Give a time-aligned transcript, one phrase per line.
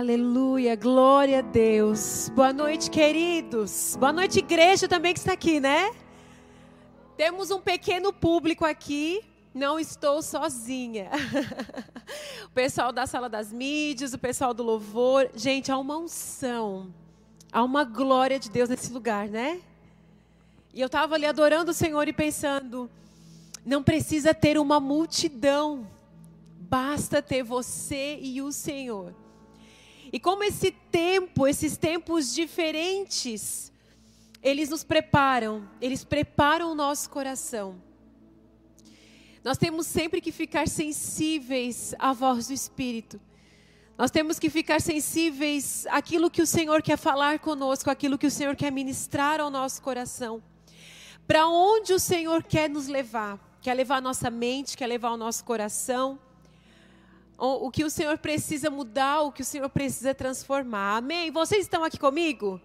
[0.00, 2.30] Aleluia, glória a Deus.
[2.34, 3.98] Boa noite, queridos.
[4.00, 5.94] Boa noite, igreja também que está aqui, né?
[7.18, 9.22] Temos um pequeno público aqui.
[9.52, 11.10] Não estou sozinha.
[12.48, 15.28] o pessoal da sala das mídias, o pessoal do louvor.
[15.34, 16.94] Gente, há uma unção,
[17.52, 19.60] há uma glória de Deus nesse lugar, né?
[20.72, 22.90] E eu estava ali adorando o Senhor e pensando:
[23.66, 25.86] não precisa ter uma multidão,
[26.58, 29.14] basta ter você e o Senhor.
[30.12, 33.70] E como esse tempo, esses tempos diferentes,
[34.42, 37.80] eles nos preparam, eles preparam o nosso coração.
[39.44, 43.20] Nós temos sempre que ficar sensíveis à voz do Espírito.
[43.96, 48.30] Nós temos que ficar sensíveis àquilo que o Senhor quer falar conosco, àquilo que o
[48.30, 50.42] Senhor quer ministrar ao nosso coração.
[51.26, 53.38] Para onde o Senhor quer nos levar?
[53.62, 56.18] Quer levar a nossa mente, quer levar o nosso coração?
[57.40, 60.98] O que o Senhor precisa mudar, o que o Senhor precisa transformar.
[60.98, 61.30] Amém?
[61.30, 62.60] Vocês estão aqui comigo?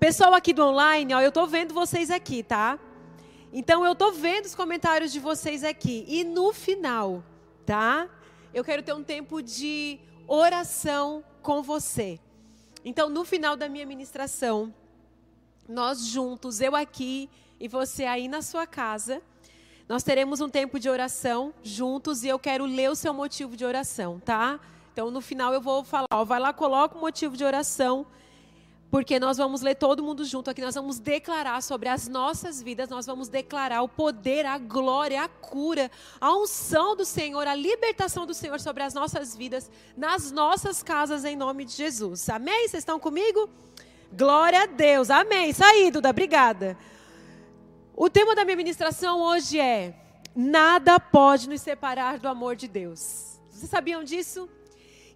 [0.00, 2.78] Pessoal aqui do online, ó, eu estou vendo vocês aqui, tá?
[3.52, 6.04] Então eu estou vendo os comentários de vocês aqui.
[6.08, 7.22] E no final,
[7.64, 8.08] tá?
[8.52, 12.18] Eu quero ter um tempo de oração com você.
[12.84, 14.74] Então, no final da minha ministração,
[15.68, 19.22] nós juntos, eu aqui e você aí na sua casa,
[19.88, 23.64] nós teremos um tempo de oração juntos e eu quero ler o seu motivo de
[23.64, 24.58] oração, tá?
[24.92, 28.04] Então, no final eu vou falar, ó, vai lá, coloca o motivo de oração,
[28.90, 32.88] porque nós vamos ler todo mundo junto aqui, nós vamos declarar sobre as nossas vidas,
[32.88, 35.88] nós vamos declarar o poder, a glória, a cura,
[36.20, 41.24] a unção do Senhor, a libertação do Senhor sobre as nossas vidas, nas nossas casas,
[41.24, 42.28] em nome de Jesus.
[42.28, 42.66] Amém?
[42.66, 43.48] Vocês estão comigo?
[44.12, 45.10] Glória a Deus.
[45.10, 45.50] Amém.
[45.50, 46.10] Isso aí, Duda.
[46.10, 46.76] Obrigada.
[47.98, 49.94] O tema da minha ministração hoje é:
[50.34, 53.40] nada pode nos separar do amor de Deus.
[53.50, 54.50] Vocês sabiam disso?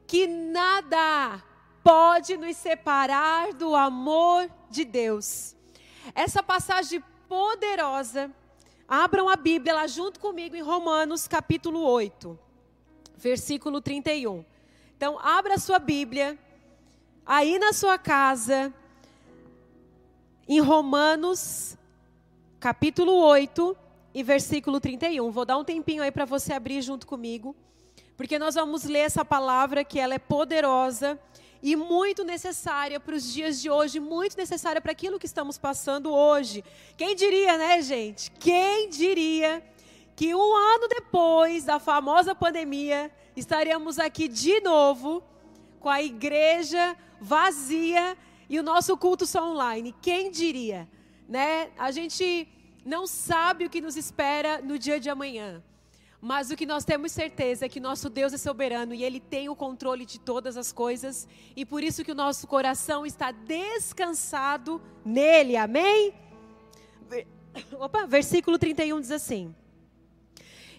[0.06, 1.44] Que nada
[1.84, 5.54] pode nos separar do amor de Deus.
[6.14, 8.30] Essa passagem poderosa,
[8.88, 12.38] abram a Bíblia lá junto comigo em Romanos capítulo 8,
[13.14, 14.42] versículo 31.
[14.96, 16.38] Então, abra a sua Bíblia
[17.26, 18.72] aí na sua casa,
[20.48, 21.76] em Romanos
[22.60, 23.74] capítulo 8
[24.12, 25.30] e versículo 31.
[25.30, 27.56] Vou dar um tempinho aí para você abrir junto comigo,
[28.18, 31.18] porque nós vamos ler essa palavra que ela é poderosa
[31.62, 36.12] e muito necessária para os dias de hoje, muito necessária para aquilo que estamos passando
[36.12, 36.62] hoje.
[36.98, 38.30] Quem diria, né, gente?
[38.32, 39.64] Quem diria
[40.14, 45.22] que um ano depois da famosa pandemia, estaríamos aqui de novo
[45.80, 48.18] com a igreja vazia
[48.50, 49.94] e o nosso culto só online.
[50.02, 50.86] Quem diria?
[51.30, 51.70] Né?
[51.78, 52.48] A gente
[52.84, 55.62] não sabe o que nos espera no dia de amanhã.
[56.20, 59.48] Mas o que nós temos certeza é que nosso Deus é soberano e Ele tem
[59.48, 61.28] o controle de todas as coisas.
[61.54, 65.56] E por isso que o nosso coração está descansado nele.
[65.56, 66.12] Amém?
[67.78, 69.54] Opa, versículo 31 diz assim: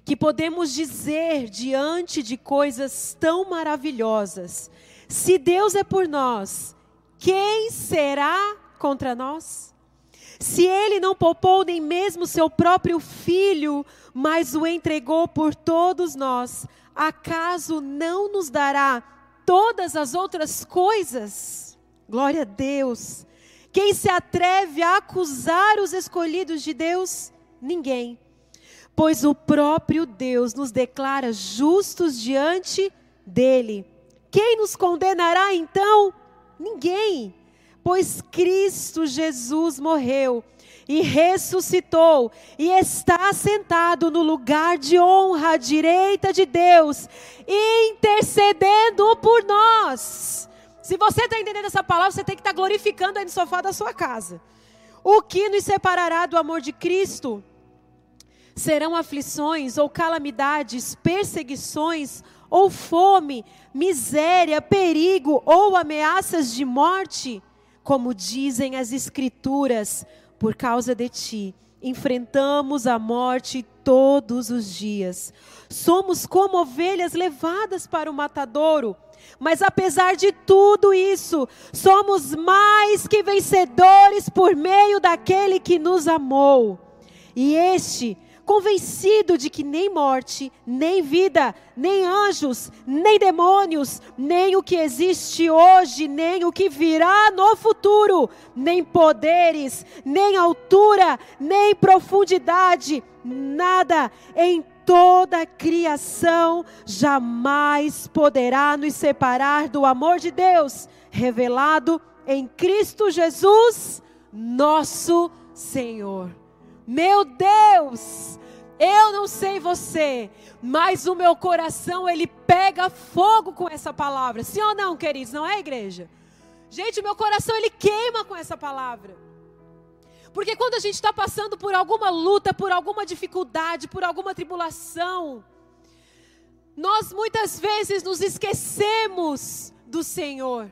[0.04, 4.70] Que podemos dizer diante de coisas tão maravilhosas:
[5.08, 6.76] Se Deus é por nós,
[7.18, 9.71] quem será contra nós?
[10.42, 16.66] Se ele não poupou nem mesmo seu próprio filho, mas o entregou por todos nós,
[16.96, 19.04] acaso não nos dará
[19.46, 21.78] todas as outras coisas?
[22.10, 23.24] Glória a Deus.
[23.72, 27.32] Quem se atreve a acusar os escolhidos de Deus?
[27.62, 28.20] Ninguém.
[28.96, 32.92] Pois o próprio Deus nos declara justos diante
[33.24, 33.86] dele.
[34.32, 36.12] Quem nos condenará então?
[36.60, 37.41] Ninguém
[37.84, 40.44] pois Cristo Jesus morreu
[40.88, 47.08] e ressuscitou e está sentado no lugar de honra à direita de Deus,
[47.48, 50.50] intercedendo por nós.
[50.82, 53.62] Se você está entendendo essa palavra, você tem que estar tá glorificando aí no sofá
[53.62, 54.42] da sua casa.
[55.04, 57.44] O que nos separará do amor de Cristo?
[58.56, 67.42] Serão aflições ou calamidades, perseguições ou fome, miséria, perigo ou ameaças de morte?
[67.84, 70.06] Como dizem as Escrituras,
[70.38, 75.34] por causa de ti, enfrentamos a morte todos os dias.
[75.70, 78.96] Somos como ovelhas levadas para o matadouro.
[79.40, 86.80] Mas apesar de tudo isso, somos mais que vencedores por meio daquele que nos amou.
[87.36, 88.18] E este
[88.52, 95.50] convencido de que nem morte, nem vida, nem anjos, nem demônios, nem o que existe
[95.50, 104.62] hoje, nem o que virá no futuro, nem poderes, nem altura, nem profundidade, nada em
[104.86, 114.04] toda a criação jamais poderá nos separar do amor de Deus revelado em Cristo Jesus,
[114.34, 116.41] nosso Senhor.
[116.92, 118.38] Meu Deus,
[118.78, 120.30] eu não sei você,
[120.62, 124.44] mas o meu coração ele pega fogo com essa palavra.
[124.44, 125.32] Sim ou não, queridos?
[125.32, 126.10] Não é igreja?
[126.70, 129.16] Gente, o meu coração ele queima com essa palavra.
[130.34, 135.46] Porque quando a gente está passando por alguma luta, por alguma dificuldade, por alguma tribulação,
[136.76, 140.70] nós muitas vezes nos esquecemos do Senhor.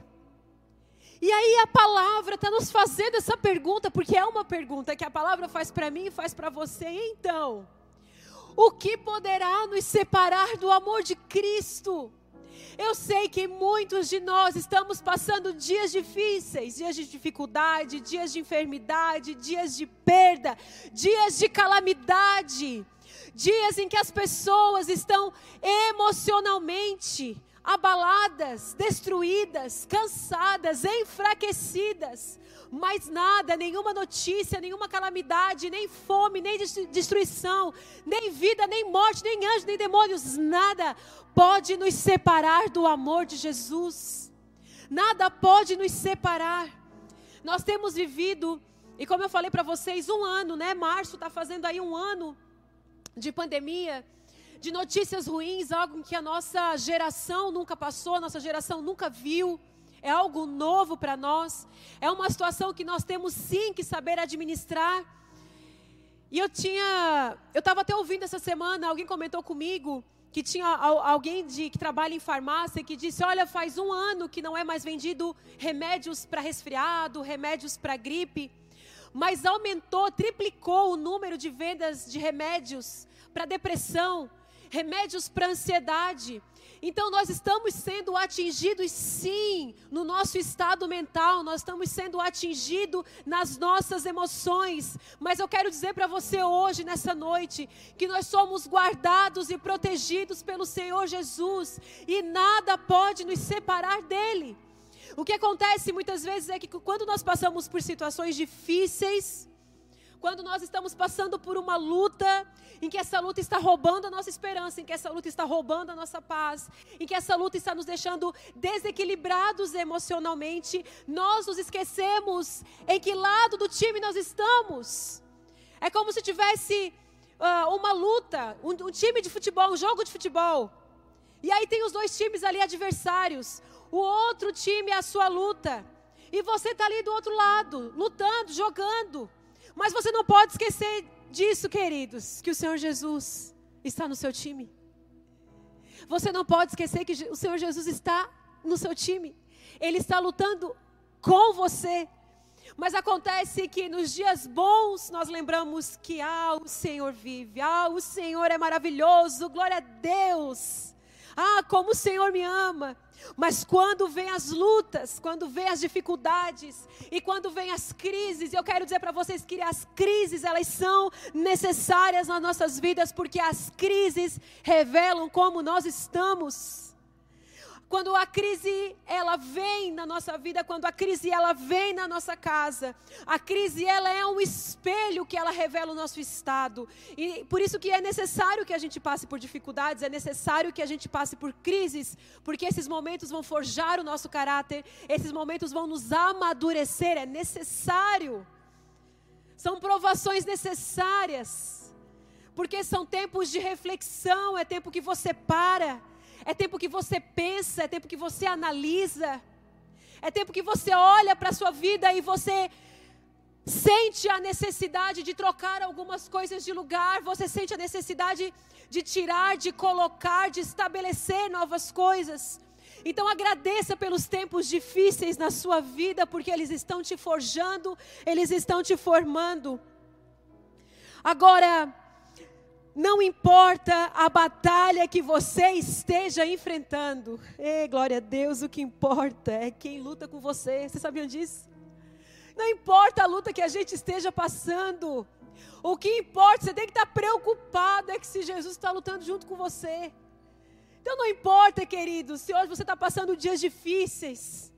[1.22, 5.12] E aí a palavra está nos fazendo essa pergunta, porque é uma pergunta que a
[5.12, 6.88] palavra faz para mim e faz para você.
[6.88, 7.68] Então,
[8.56, 12.12] o que poderá nos separar do amor de Cristo?
[12.78, 18.40] Eu sei que muitos de nós estamos passando dias difíceis, dias de dificuldade, dias de
[18.40, 20.58] enfermidade, dias de perda,
[20.94, 22.86] dias de calamidade,
[23.36, 32.40] dias em que as pessoas estão emocionalmente abaladas, destruídas, cansadas, enfraquecidas.
[32.72, 36.58] Mas nada, nenhuma notícia, nenhuma calamidade, nem fome, nem
[36.92, 37.74] destruição,
[38.06, 40.96] nem vida, nem morte, nem anjos, nem demônios, nada
[41.34, 44.32] pode nos separar do amor de Jesus.
[44.90, 46.68] Nada pode nos separar.
[47.44, 48.62] Nós temos vivido,
[48.98, 50.74] e como eu falei para vocês, um ano, né?
[50.74, 52.38] Março está fazendo aí um ano
[53.16, 54.06] de pandemia
[54.60, 59.60] de notícias ruins, algo que a nossa geração nunca passou, a nossa geração nunca viu.
[60.02, 61.68] É algo novo para nós.
[62.00, 65.04] É uma situação que nós temos sim que saber administrar.
[66.32, 71.46] E eu tinha, eu estava até ouvindo essa semana, alguém comentou comigo que tinha alguém
[71.46, 74.84] de, que trabalha em farmácia que disse: Olha, faz um ano que não é mais
[74.84, 78.52] vendido remédios para resfriado, remédios para gripe,
[79.12, 84.30] mas aumentou, triplicou o número de vendas de remédios para depressão,
[84.70, 86.42] remédios para ansiedade.
[86.82, 93.58] Então nós estamos sendo atingidos sim no nosso estado mental, nós estamos sendo atingidos nas
[93.58, 94.98] nossas emoções.
[95.20, 97.68] Mas eu quero dizer para você hoje, nessa noite,
[97.98, 104.58] que nós somos guardados e protegidos pelo Senhor Jesus e nada pode nos separar dele.
[105.18, 109.50] O que acontece muitas vezes é que quando nós passamos por situações difíceis,
[110.20, 112.46] quando nós estamos passando por uma luta,
[112.82, 115.92] em que essa luta está roubando a nossa esperança, em que essa luta está roubando
[115.92, 116.70] a nossa paz,
[117.00, 123.58] em que essa luta está nos deixando desequilibrados emocionalmente, nós nos esquecemos em que lado
[123.58, 125.22] do time nós estamos.
[125.80, 126.94] É como se tivesse
[127.40, 130.72] uh, uma luta, um, um time de futebol, um jogo de futebol.
[131.42, 133.62] E aí tem os dois times ali adversários.
[133.90, 135.86] O outro time é a sua luta.
[136.32, 139.30] E você está ali do outro lado, lutando, jogando.
[139.80, 144.70] Mas você não pode esquecer disso, queridos, que o Senhor Jesus está no seu time.
[146.10, 148.30] Você não pode esquecer que o Senhor Jesus está
[148.62, 149.34] no seu time.
[149.80, 150.76] Ele está lutando
[151.22, 152.10] com você.
[152.76, 158.02] Mas acontece que nos dias bons nós lembramos que ah, o Senhor vive, ah, o
[158.02, 160.94] Senhor é maravilhoso, glória a Deus.
[161.38, 162.98] Ah, como o Senhor me ama.
[163.36, 168.64] Mas quando vem as lutas, quando vem as dificuldades e quando vem as crises, eu
[168.64, 173.72] quero dizer para vocês que as crises elas são necessárias nas nossas vidas porque as
[173.76, 176.89] crises revelam como nós estamos.
[177.90, 182.38] Quando a crise ela vem na nossa vida, quando a crise ela vem na nossa
[182.38, 186.88] casa, a crise ela é um espelho que ela revela o nosso estado.
[187.18, 190.84] E por isso que é necessário que a gente passe por dificuldades, é necessário que
[190.84, 195.72] a gente passe por crises, porque esses momentos vão forjar o nosso caráter, esses momentos
[195.72, 198.46] vão nos amadurecer, é necessário.
[199.58, 201.92] São provações necessárias.
[202.54, 206.00] Porque são tempos de reflexão, é tempo que você para
[206.50, 209.32] é tempo que você pensa, é tempo que você analisa,
[210.28, 212.58] é tempo que você olha para a sua vida e você
[213.68, 218.52] sente a necessidade de trocar algumas coisas de lugar, você sente a necessidade
[218.90, 222.60] de tirar, de colocar, de estabelecer novas coisas.
[223.06, 228.82] Então agradeça pelos tempos difíceis na sua vida, porque eles estão te forjando, eles estão
[228.82, 229.80] te formando.
[231.24, 231.94] Agora,
[233.00, 237.40] não importa a batalha que você esteja enfrentando.
[237.58, 240.90] Ei, glória a Deus, o que importa é quem luta com você.
[240.90, 241.70] Vocês sabiam disso?
[242.58, 245.26] Não importa a luta que a gente esteja passando.
[245.82, 249.48] O que importa, você tem que estar preocupado é que se Jesus está lutando junto
[249.48, 250.12] com você.
[251.02, 254.74] Então não importa, querido, se hoje você está passando dias difíceis.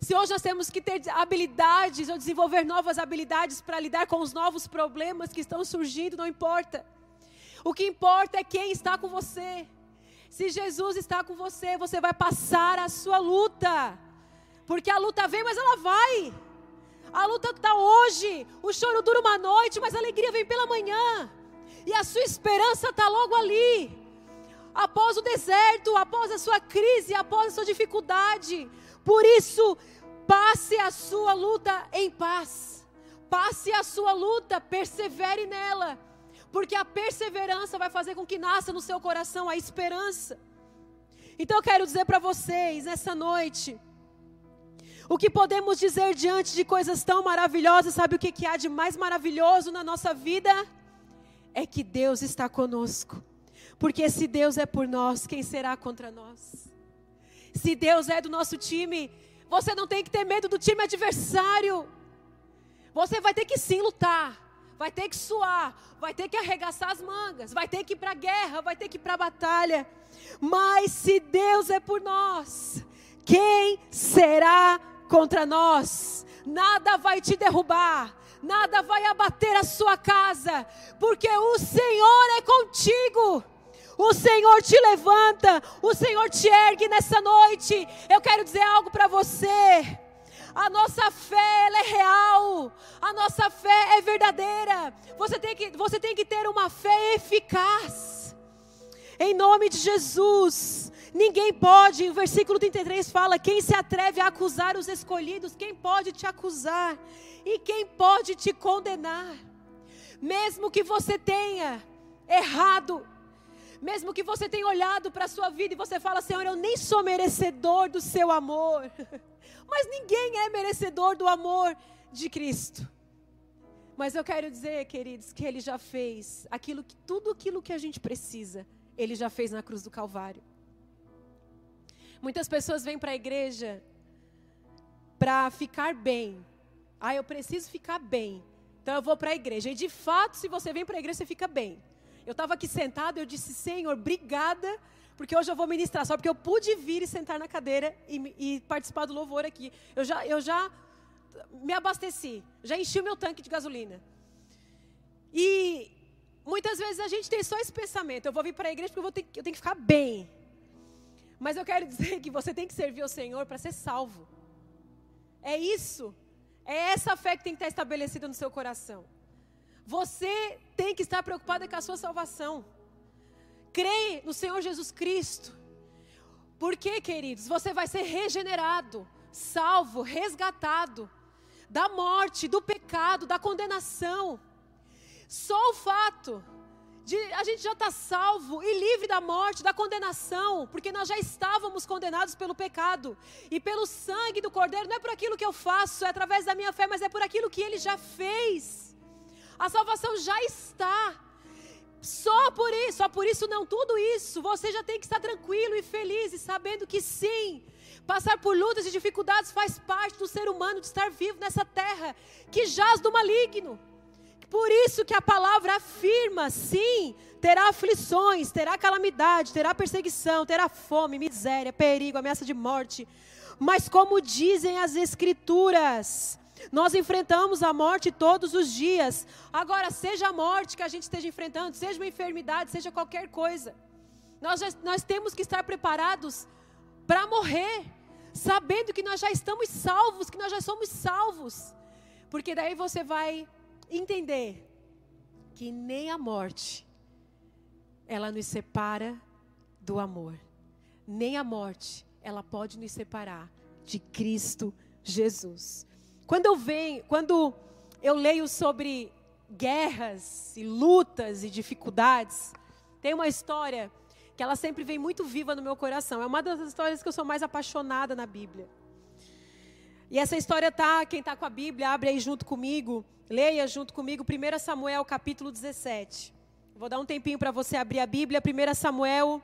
[0.00, 4.32] Se hoje nós temos que ter habilidades ou desenvolver novas habilidades para lidar com os
[4.32, 6.86] novos problemas que estão surgindo, não importa.
[7.62, 9.66] O que importa é quem está com você.
[10.28, 13.98] Se Jesus está com você, você vai passar a sua luta.
[14.66, 16.32] Porque a luta vem, mas ela vai.
[17.12, 18.46] A luta está hoje.
[18.62, 21.30] O choro dura uma noite, mas a alegria vem pela manhã.
[21.84, 23.98] E a sua esperança está logo ali.
[24.72, 28.70] Após o deserto, após a sua crise, após a sua dificuldade.
[29.04, 29.76] Por isso,
[30.26, 32.86] passe a sua luta em paz.
[33.28, 35.98] Passe a sua luta, persevere nela
[36.52, 40.38] porque a perseverança vai fazer com que nasça no seu coração a esperança.
[41.38, 43.78] Então eu quero dizer para vocês nessa noite,
[45.08, 48.68] o que podemos dizer diante de coisas tão maravilhosas, sabe o que, que há de
[48.68, 50.66] mais maravilhoso na nossa vida?
[51.54, 53.22] É que Deus está conosco.
[53.78, 56.68] Porque se Deus é por nós, quem será contra nós?
[57.54, 59.10] Se Deus é do nosso time,
[59.48, 61.88] você não tem que ter medo do time adversário.
[62.92, 64.49] Você vai ter que sim lutar
[64.80, 68.12] vai ter que suar, vai ter que arregaçar as mangas, vai ter que ir para
[68.12, 69.86] a guerra, vai ter que ir para a batalha.
[70.40, 72.82] Mas se Deus é por nós,
[73.22, 76.24] quem será contra nós?
[76.46, 80.66] Nada vai te derrubar, nada vai abater a sua casa,
[80.98, 83.44] porque o Senhor é contigo.
[83.98, 87.86] O Senhor te levanta, o Senhor te ergue nessa noite.
[88.08, 89.98] Eu quero dizer algo para você.
[90.54, 92.72] A nossa fé ela é real.
[93.00, 94.94] A nossa fé é verdadeira.
[95.18, 98.34] Você tem que, você tem que ter uma fé eficaz.
[99.18, 100.90] Em nome de Jesus.
[101.12, 106.12] Ninguém pode, o versículo 33 fala: quem se atreve a acusar os escolhidos, quem pode
[106.12, 106.96] te acusar?
[107.44, 109.34] E quem pode te condenar?
[110.20, 111.82] Mesmo que você tenha
[112.28, 113.06] errado,
[113.80, 116.76] mesmo que você tenha olhado para a sua vida e você fala, Senhor, eu nem
[116.76, 118.90] sou merecedor do seu amor.
[119.66, 121.76] Mas ninguém é merecedor do amor
[122.12, 122.86] de Cristo.
[123.96, 127.78] Mas eu quero dizer, queridos, que Ele já fez aquilo que tudo aquilo que a
[127.78, 130.42] gente precisa, Ele já fez na cruz do Calvário.
[132.20, 133.82] Muitas pessoas vêm para a igreja
[135.18, 136.44] para ficar bem.
[137.00, 138.42] Ah, eu preciso ficar bem.
[138.82, 139.70] Então eu vou para a igreja.
[139.70, 141.82] E de fato, se você vem para a igreja, você fica bem.
[142.30, 144.78] Eu estava aqui sentada, eu disse, Senhor, obrigada
[145.16, 148.34] porque hoje eu vou ministrar, só porque eu pude vir e sentar na cadeira e,
[148.38, 149.72] e participar do louvor aqui.
[149.96, 150.70] Eu já, eu já
[151.50, 154.00] me abasteci, já enchi o meu tanque de gasolina.
[155.34, 155.90] E
[156.46, 159.06] muitas vezes a gente tem só esse pensamento: eu vou vir para a igreja porque
[159.06, 160.30] eu, ter, eu tenho que ficar bem.
[161.38, 164.26] Mas eu quero dizer que você tem que servir ao Senhor para ser salvo.
[165.42, 166.14] É isso.
[166.64, 169.04] É essa fé que tem que estar estabelecida no seu coração.
[169.96, 170.34] Você
[170.80, 172.54] tem que estar preocupada com a sua salvação
[173.72, 175.50] crê no Senhor Jesus Cristo.
[176.58, 181.08] Porque, queridos, você vai ser regenerado, salvo, resgatado
[181.68, 184.38] da morte, do pecado, da condenação.
[185.28, 186.44] Só o fato
[187.04, 191.08] de a gente já estar tá salvo e livre da morte, da condenação, porque nós
[191.08, 193.16] já estávamos condenados pelo pecado
[193.50, 196.54] e pelo sangue do Cordeiro, não é por aquilo que eu faço, é através da
[196.54, 198.89] minha fé, mas é por aquilo que ele já fez.
[199.60, 201.14] A salvação já está.
[202.00, 205.74] Só por isso, só por isso não, tudo isso, você já tem que estar tranquilo
[205.74, 207.62] e feliz e sabendo que sim,
[208.06, 212.16] passar por lutas e dificuldades faz parte do ser humano de estar vivo nessa terra
[212.50, 213.78] que jaz do maligno.
[214.48, 221.18] Por isso que a palavra afirma, sim, terá aflições, terá calamidade, terá perseguição, terá fome,
[221.18, 223.06] miséria, perigo, ameaça de morte.
[223.58, 226.39] Mas como dizem as escrituras,
[226.70, 229.26] nós enfrentamos a morte todos os dias.
[229.52, 233.74] Agora, seja a morte que a gente esteja enfrentando, seja uma enfermidade, seja qualquer coisa,
[234.40, 236.46] nós, já, nós temos que estar preparados
[237.06, 237.84] para morrer,
[238.32, 241.74] sabendo que nós já estamos salvos, que nós já somos salvos.
[242.30, 243.46] Porque daí você vai
[243.90, 244.66] entender
[245.54, 246.86] que nem a morte
[248.06, 249.20] ela nos separa
[249.80, 250.38] do amor.
[251.06, 253.50] Nem a morte ela pode nos separar
[253.84, 255.86] de Cristo Jesus.
[256.30, 257.52] Quando eu venho, quando
[258.00, 259.12] eu leio sobre
[259.50, 262.52] guerras e lutas e dificuldades,
[263.02, 263.90] tem uma história
[264.36, 266.22] que ela sempre vem muito viva no meu coração.
[266.22, 268.68] É uma das histórias que eu sou mais apaixonada na Bíblia.
[270.08, 273.92] E essa história tá, quem está com a Bíblia, abre aí junto comigo, leia junto
[273.92, 276.32] comigo 1 Samuel capítulo 17.
[276.76, 279.42] Vou dar um tempinho para você abrir a Bíblia, 1 Samuel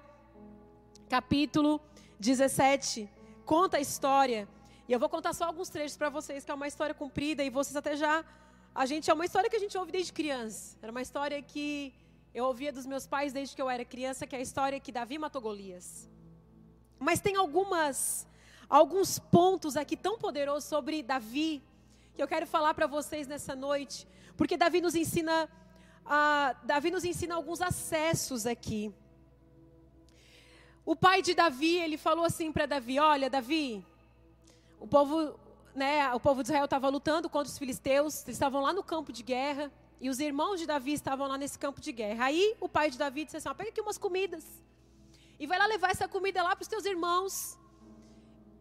[1.08, 1.80] capítulo
[2.20, 3.10] 17.
[3.44, 4.48] Conta a história
[4.88, 7.50] e eu vou contar só alguns trechos para vocês, que é uma história comprida e
[7.50, 8.24] vocês até já.
[8.72, 10.76] A gente é uma história que a gente ouve desde criança.
[10.80, 11.92] Era uma história que
[12.32, 14.92] eu ouvia dos meus pais desde que eu era criança, que é a história que
[14.92, 16.08] Davi matou Golias.
[17.00, 18.28] Mas tem algumas
[18.68, 21.62] alguns pontos aqui tão poderosos sobre Davi
[22.14, 25.48] que eu quero falar para vocês nessa noite, porque Davi nos ensina
[26.62, 28.94] Davi nos ensina alguns acessos aqui.
[30.84, 33.84] O pai de Davi, ele falou assim para Davi: Olha, Davi,
[34.86, 35.34] o povo,
[35.74, 39.12] né, o povo de Israel estava lutando contra os filisteus, eles estavam lá no campo
[39.12, 39.64] de guerra,
[40.00, 42.26] e os irmãos de Davi estavam lá nesse campo de guerra.
[42.26, 44.44] Aí o pai de Davi disse assim: Pega aqui umas comidas,
[45.40, 47.58] e vai lá levar essa comida lá para os teus irmãos,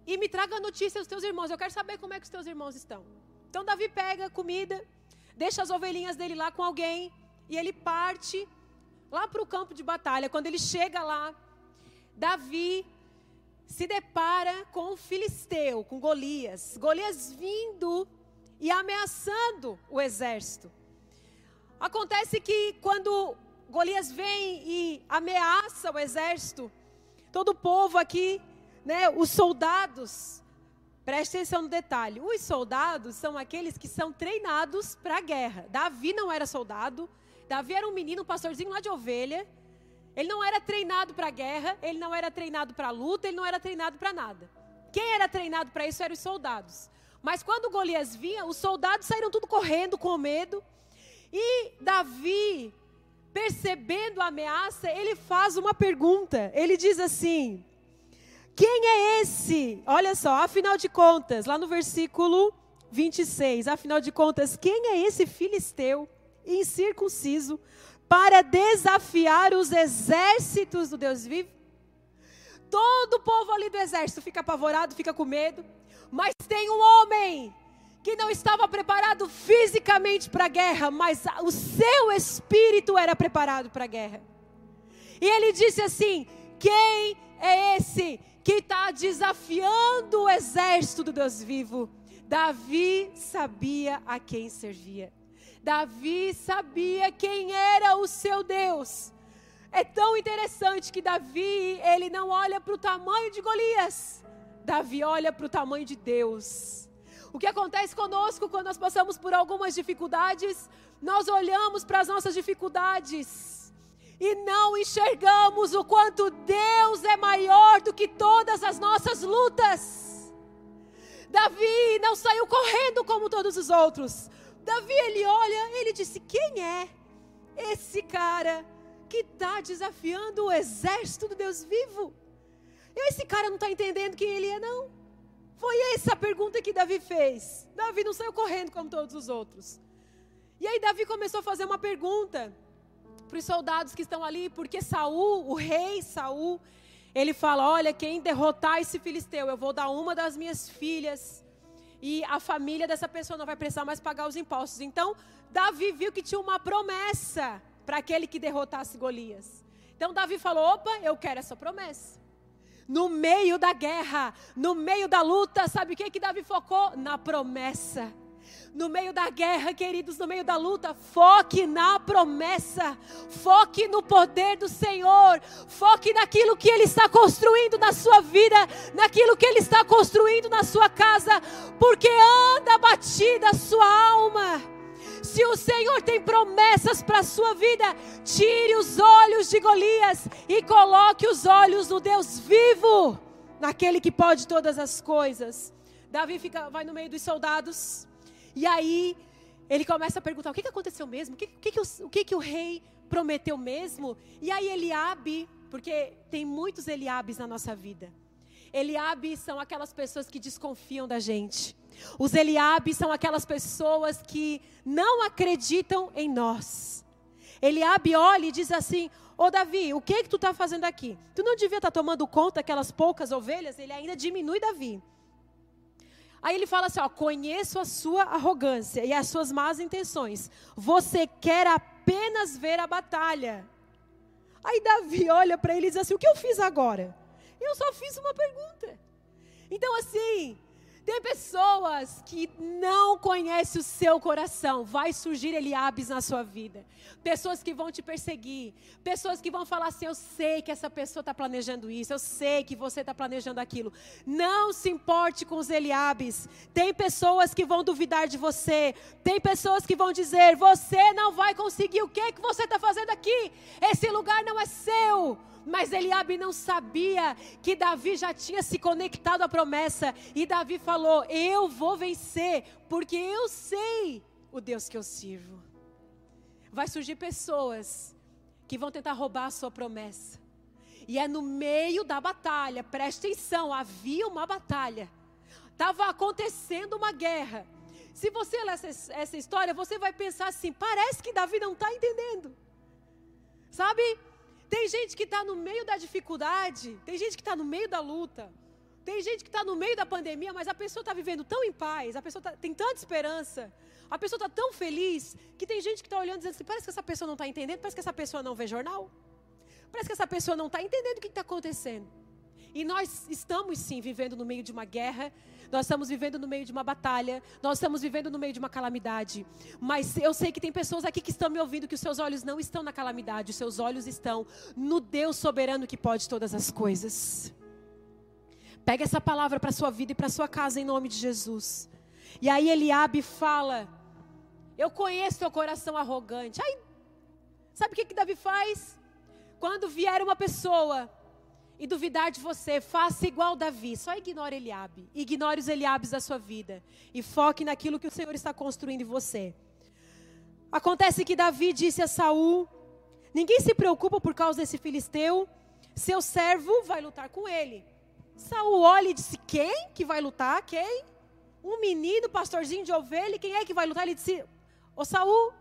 [0.07, 1.51] e me traga a notícia dos teus irmãos.
[1.51, 3.05] Eu quero saber como é que os teus irmãos estão.
[3.51, 4.83] Então Davi pega a comida,
[5.37, 7.13] deixa as ovelhinhas dele lá com alguém,
[7.47, 8.49] e ele parte
[9.11, 10.27] lá para o campo de batalha.
[10.27, 11.35] Quando ele chega lá,
[12.15, 12.83] Davi
[13.67, 16.77] se depara com o filisteu, com Golias.
[16.77, 18.07] Golias vindo
[18.59, 20.71] e ameaçando o exército.
[21.79, 23.35] Acontece que quando
[23.69, 26.71] Golias vem e ameaça o exército,
[27.31, 28.41] todo o povo aqui,
[28.85, 30.41] né, os soldados,
[31.03, 35.65] preste atenção no detalhe: os soldados são aqueles que são treinados para a guerra.
[35.69, 37.09] Davi não era soldado,
[37.47, 39.45] Davi era um menino, um pastorzinho lá de ovelha.
[40.15, 43.59] Ele não era treinado para guerra, ele não era treinado para luta, ele não era
[43.59, 44.49] treinado para nada.
[44.91, 46.89] Quem era treinado para isso eram os soldados.
[47.21, 50.63] Mas quando Golias vinha, os soldados saíram tudo correndo com medo.
[51.33, 52.73] E Davi,
[53.33, 56.51] percebendo a ameaça, ele faz uma pergunta.
[56.53, 57.65] Ele diz assim:
[58.55, 59.83] Quem é esse?
[59.85, 62.53] Olha só, afinal de contas, lá no versículo
[62.91, 66.07] 26, afinal de contas, quem é esse filisteu
[66.45, 67.59] incircunciso
[68.07, 71.49] para desafiar os exércitos do Deus vivo.
[72.69, 75.63] Todo o povo ali do exército fica apavorado, fica com medo,
[76.11, 77.53] mas tem um homem
[78.03, 83.85] que não estava preparado fisicamente para a guerra, mas o seu espírito era preparado para
[83.85, 84.21] a guerra.
[85.19, 86.27] E ele disse assim:
[86.59, 91.89] Quem é esse que está desafiando o exército do Deus vivo?
[92.27, 95.11] Davi sabia a quem servia.
[95.65, 99.11] Davi sabia quem era o seu Deus.
[99.71, 104.23] É tão interessante que Davi, ele não olha para o tamanho de Golias.
[104.63, 106.87] Davi olha para o tamanho de Deus.
[107.33, 110.69] O que acontece conosco quando nós passamos por algumas dificuldades?
[111.01, 113.73] Nós olhamos para as nossas dificuldades
[114.19, 120.31] e não enxergamos o quanto Deus é maior do que todas as nossas lutas.
[121.27, 124.29] Davi não saiu correndo como todos os outros.
[124.65, 126.89] Davi, ele olha, ele disse: Quem é
[127.55, 128.65] esse cara
[129.07, 132.13] que está desafiando o exército do Deus vivo?
[132.95, 134.89] Esse cara não está entendendo quem ele é, não.
[135.55, 137.67] Foi essa a pergunta que Davi fez.
[137.75, 139.79] Davi não saiu correndo como todos os outros.
[140.59, 142.51] E aí Davi começou a fazer uma pergunta
[143.29, 146.59] para os soldados que estão ali, porque Saul, o rei Saul,
[147.13, 151.44] ele fala: Olha, quem derrotar esse filisteu, eu vou dar uma das minhas filhas
[152.01, 154.81] e a família dessa pessoa não vai precisar mais pagar os impostos.
[154.81, 155.15] Então,
[155.51, 159.63] Davi viu que tinha uma promessa para aquele que derrotasse Golias.
[159.95, 162.19] Então, Davi falou: opa, eu quero essa promessa.
[162.87, 166.95] No meio da guerra, no meio da luta, sabe o que, que Davi focou?
[166.95, 168.13] Na promessa
[168.73, 172.97] no meio da guerra, queridos, no meio da luta, foque na promessa,
[173.29, 178.55] foque no poder do Senhor, foque naquilo que Ele está construindo na sua vida,
[178.93, 181.41] naquilo que Ele está construindo na sua casa,
[181.79, 182.09] porque
[182.57, 184.61] anda batida a sua alma.
[185.23, 190.61] Se o Senhor tem promessas para a sua vida, tire os olhos de Golias e
[190.61, 193.17] coloque os olhos no Deus vivo,
[193.59, 195.73] naquele que pode todas as coisas.
[196.11, 198.07] Davi fica, vai no meio dos soldados.
[198.55, 199.17] E aí
[199.69, 201.35] ele começa a perguntar: o que, que aconteceu mesmo?
[201.35, 204.17] O, que, que, que, o, o que, que o rei prometeu mesmo?
[204.41, 208.11] E aí Eliabe, porque tem muitos Eliabes na nossa vida.
[208.71, 211.75] Eliabe são aquelas pessoas que desconfiam da gente.
[212.19, 217.05] Os Eliabes são aquelas pessoas que não acreditam em nós.
[217.61, 221.17] Eliabe olha e diz assim: Ô Davi, o que que tu está fazendo aqui?
[221.33, 223.79] Tu não devia estar tá tomando conta daquelas poucas ovelhas?
[223.79, 225.01] Ele ainda diminui Davi.
[226.41, 230.49] Aí ele fala assim: ó, conheço a sua arrogância e as suas más intenções.
[230.75, 233.65] Você quer apenas ver a batalha.
[234.63, 237.15] Aí Davi olha para ele e diz assim: o que eu fiz agora?
[237.59, 238.99] Eu só fiz uma pergunta.
[239.71, 240.57] Então, assim,
[241.05, 244.83] tem pessoas que não conhecem o seu coração.
[244.83, 246.83] Vai surgir Eliabes na sua vida.
[247.23, 248.73] Pessoas que vão te perseguir.
[249.03, 252.11] Pessoas que vão falar assim: Eu sei que essa pessoa está planejando isso.
[252.11, 253.93] Eu sei que você está planejando aquilo.
[254.25, 256.49] Não se importe com os Eliabes.
[256.73, 258.95] Tem pessoas que vão duvidar de você.
[259.23, 262.01] Tem pessoas que vão dizer: Você não vai conseguir.
[262.01, 263.51] O que, é que você está fazendo aqui?
[263.79, 265.37] Esse lugar não é seu.
[265.65, 270.13] Mas Eliabe não sabia que Davi já tinha se conectado à promessa.
[270.35, 275.61] E Davi falou: Eu vou vencer, porque eu sei o Deus que eu sirvo.
[276.71, 278.15] vai surgir pessoas
[278.67, 280.39] que vão tentar roubar a sua promessa.
[281.07, 285.09] E é no meio da batalha, preste atenção, havia uma batalha.
[285.71, 287.65] Estava acontecendo uma guerra.
[288.13, 291.91] Se você ler essa, essa história, você vai pensar assim: parece que Davi não está
[291.93, 292.55] entendendo.
[293.69, 294.01] Sabe?
[294.69, 297.99] Tem gente que está no meio da dificuldade, tem gente que está no meio da
[297.99, 298.51] luta,
[299.03, 301.71] tem gente que está no meio da pandemia, mas a pessoa está vivendo tão em
[301.71, 303.71] paz, a pessoa tá, tem tanta esperança,
[304.09, 306.85] a pessoa está tão feliz, que tem gente que está olhando e dizendo assim: parece
[306.85, 309.11] que essa pessoa não está entendendo, parece que essa pessoa não vê jornal,
[309.91, 312.07] parece que essa pessoa não está entendendo o que está acontecendo.
[312.75, 315.31] E nós estamos sim vivendo no meio de uma guerra,
[315.71, 318.67] nós estamos vivendo no meio de uma batalha, nós estamos vivendo no meio de uma
[318.69, 319.47] calamidade.
[319.79, 322.43] Mas eu sei que tem pessoas aqui que estão me ouvindo que os seus olhos
[322.43, 326.69] não estão na calamidade, os seus olhos estão no Deus soberano que pode todas as
[326.69, 327.53] coisas.
[328.83, 331.89] Pega essa palavra para sua vida e para sua casa em nome de Jesus.
[332.41, 333.87] E aí Eliabe fala:
[334.77, 336.61] Eu conheço teu coração arrogante.
[336.61, 336.77] Aí,
[337.73, 338.97] sabe o que, que Davi faz?
[339.61, 341.09] Quando vier uma pessoa
[341.77, 343.97] e duvidar de você, faça igual Davi.
[343.97, 345.09] Só ignore Eliabe.
[345.13, 346.83] Ignore os Eliabes da sua vida.
[347.13, 349.53] E foque naquilo que o Senhor está construindo em você.
[350.71, 352.67] Acontece que Davi disse a Saul:
[353.33, 355.47] Ninguém se preocupa por causa desse filisteu.
[355.95, 357.83] Seu servo vai lutar com ele.
[358.35, 360.61] Saul olha e disse: Quem que vai lutar?
[360.65, 361.03] Quem?
[361.63, 363.39] Um menino, pastorzinho de ovelha.
[363.39, 364.03] Quem é que vai lutar?
[364.03, 364.43] Ele disse:
[364.95, 365.53] Ô Saul,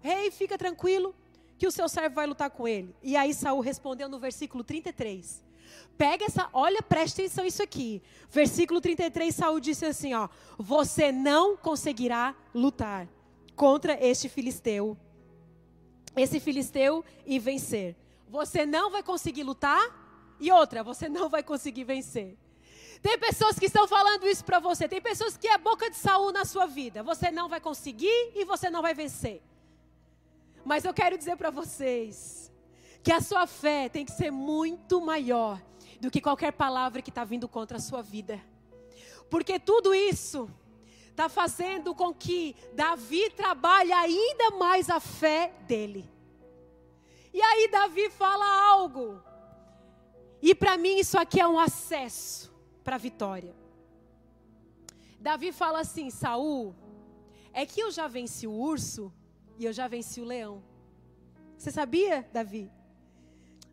[0.00, 1.14] rei, fica tranquilo,
[1.58, 2.94] que o seu servo vai lutar com ele.
[3.02, 5.42] E aí Saul respondeu no versículo 33.
[5.96, 8.02] Pega essa, olha, preste atenção isso aqui.
[8.30, 10.28] Versículo 33, Saul disse assim, ó:
[10.58, 13.08] Você não conseguirá lutar
[13.54, 14.96] contra este filisteu.
[16.16, 17.96] Esse filisteu e vencer.
[18.28, 22.36] Você não vai conseguir lutar e outra, você não vai conseguir vencer.
[23.00, 24.88] Tem pessoas que estão falando isso para você.
[24.88, 27.02] Tem pessoas que é boca de Saul na sua vida.
[27.02, 29.42] Você não vai conseguir e você não vai vencer.
[30.64, 32.50] Mas eu quero dizer para vocês
[33.02, 35.60] que a sua fé tem que ser muito maior
[36.04, 38.40] do que qualquer palavra que está vindo contra a sua vida.
[39.30, 40.50] Porque tudo isso
[41.08, 46.08] está fazendo com que Davi trabalhe ainda mais a fé dele.
[47.32, 49.22] E aí Davi fala algo
[50.42, 52.52] e para mim isso aqui é um acesso
[52.84, 53.56] para a vitória.
[55.18, 56.74] Davi fala assim: Saul,
[57.52, 59.10] é que eu já venci o urso
[59.58, 60.62] e eu já venci o leão.
[61.56, 62.70] Você sabia, Davi?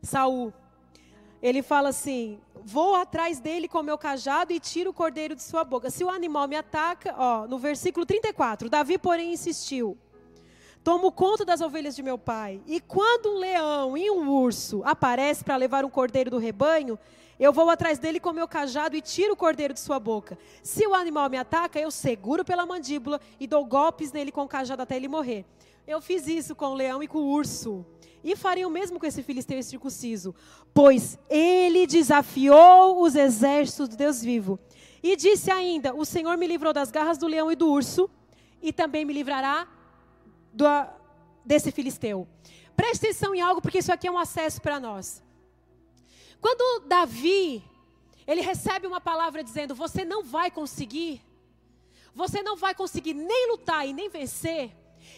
[0.01, 0.53] Saul,
[1.41, 5.63] ele fala assim: vou atrás dele com meu cajado e tiro o cordeiro de sua
[5.63, 5.89] boca.
[5.89, 9.97] Se o animal me ataca, ó, no versículo 34, Davi, porém, insistiu.
[10.83, 12.59] Tomo conta das ovelhas de meu pai.
[12.65, 16.97] E quando um leão e um urso aparecem para levar um cordeiro do rebanho,
[17.39, 20.37] eu vou atrás dele com meu cajado e tiro o cordeiro de sua boca.
[20.63, 24.47] Se o animal me ataca, eu seguro pela mandíbula e dou golpes nele com o
[24.47, 25.45] cajado até ele morrer.
[25.87, 27.85] Eu fiz isso com o leão e com o urso.
[28.23, 30.35] E farei o mesmo com esse filisteu circunciso,
[30.73, 34.59] pois ele desafiou os exércitos do Deus vivo.
[35.01, 38.09] E disse ainda: O Senhor me livrou das garras do leão e do urso,
[38.61, 39.67] e também me livrará
[40.53, 40.65] do,
[41.43, 42.27] desse filisteu.
[42.75, 45.23] Preste atenção em algo, porque isso aqui é um acesso para nós.
[46.39, 47.63] Quando Davi,
[48.27, 51.21] ele recebe uma palavra dizendo: Você não vai conseguir,
[52.13, 54.71] você não vai conseguir nem lutar e nem vencer.